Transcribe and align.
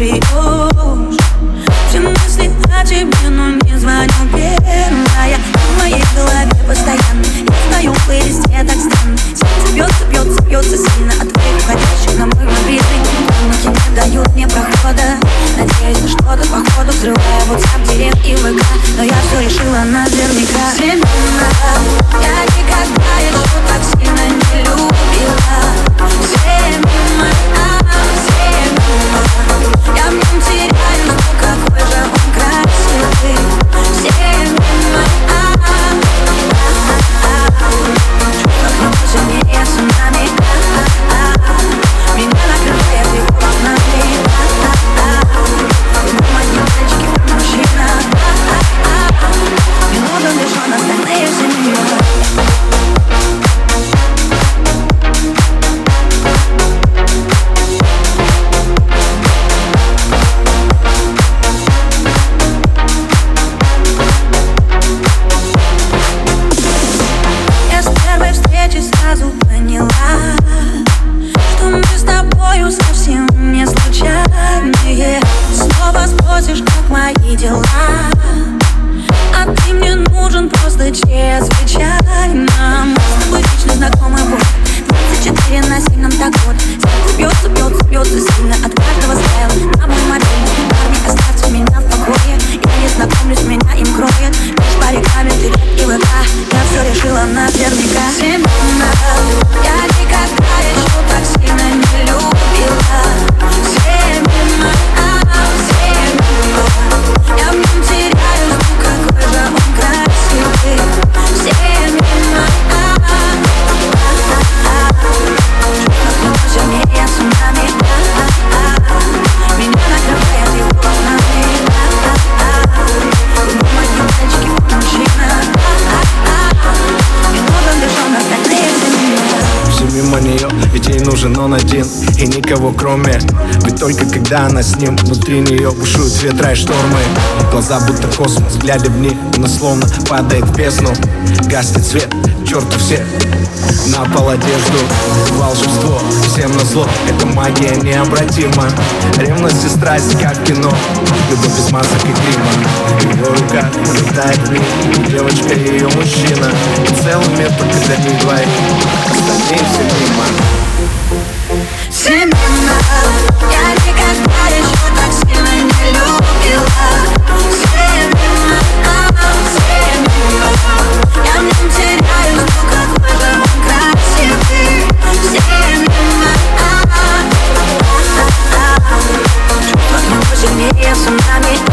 бьешь 0.00 1.18
Все 1.90 2.00
мысли 2.00 2.50
о 2.74 2.84
тебе, 2.84 3.28
но 3.28 3.50
не 3.50 3.78
звоню. 3.78 4.10
Первая 4.32 5.38
в 5.38 5.78
моей 5.78 6.02
голове 6.16 6.50
постоянно. 6.66 7.24
Я 7.36 7.68
знаю, 7.68 7.92
в 7.92 8.06
плейлисте 8.06 8.48
так 8.66 8.76
странно. 8.76 9.18
Сердце 9.28 9.74
бьется, 9.74 10.04
бьется, 10.10 10.42
бьется 10.42 10.76
сильно 10.76 11.12
а 11.18 11.22
от 11.22 11.32
твоих 11.32 11.60
входящих 11.62 12.09
спросишь, 76.40 76.64
как 76.64 76.88
мои 76.88 77.36
дела? 77.36 77.62
А 79.34 79.54
ты 79.54 79.74
мне 79.74 79.94
нужен 79.94 80.48
просто 80.48 80.90
чрезвычайно 80.90 82.79
полностью 129.80 129.90
мимо 129.90 130.20
нее 130.20 130.48
Ведь 130.72 130.88
ей 130.88 131.00
нужен 131.00 131.36
он 131.38 131.54
один. 131.54 131.86
И 132.16 132.26
никого 132.26 132.72
кроме 132.72 133.20
Ведь 133.64 133.78
только 133.78 134.06
когда 134.06 134.46
она 134.46 134.62
с 134.62 134.76
ним. 134.76 134.96
Внутри 134.96 135.40
нее 135.40 135.70
бушуют 135.70 136.22
ветра 136.22 136.52
и 136.52 136.54
штормы. 136.54 137.00
Глаза 137.50 137.80
будто 137.80 138.08
космос, 138.16 138.56
глядя 138.56 138.90
в 138.90 138.98
них 138.98 139.14
Она 139.36 139.48
словно 139.48 139.86
падает 140.08 140.44
в 140.44 140.56
бездну. 140.56 140.90
Гаснет 141.46 141.86
свет, 141.86 142.14
черту 142.46 142.78
все 142.78 143.04
на 143.88 144.04
пол 144.04 144.28
одежду. 144.28 144.78
Волшебство, 145.32 146.00
всем 146.28 146.52
на 146.52 146.64
зло 146.64 146.86
Это 147.08 147.26
магия 147.26 147.76
необратима. 147.76 148.68
Ревность 149.18 149.64
и 149.64 149.68
страсть, 149.68 150.18
как 150.20 150.42
кино 150.44 150.72
Любовь 151.30 151.56
без 151.56 151.70
масок 151.70 152.04
и 152.04 152.08
грима. 152.08 153.39
Пролетает 153.72 154.48
мимо, 154.50 155.06
девочка 155.08 155.54
и 155.54 155.72
ее 155.72 155.88
мужчина 155.88 156.50
И 156.82 156.94
целый 157.02 157.28
мир 157.36 157.50
только 157.56 157.78
для 157.86 157.96
них 157.98 158.18
двоих 158.20 158.48
Остальные 159.10 159.60
все 159.70 159.82
мимо 160.00 160.24
Все 161.88 162.24
мимо 162.24 162.76
Я 163.50 163.72
никогда 163.74 164.42
еще 164.48 164.86
так 164.96 165.10
сильно 165.12 165.52
не 165.54 165.90
любила 165.90 166.66
Все 167.50 167.86
мимо, 168.06 168.58
все 169.46 169.78
мимо 170.00 170.48
Я 171.24 171.34
в 171.38 171.42
нем 171.44 171.66
теряюсь, 171.70 172.34
но 172.36 172.42
какой 172.70 173.12
же 173.18 173.30
он 173.36 173.52
красивый 173.64 174.74
Все 175.22 175.76
мимо 175.76 176.30
Чувства 180.10 180.50
не 180.54 180.94
сомнамись 180.94 181.69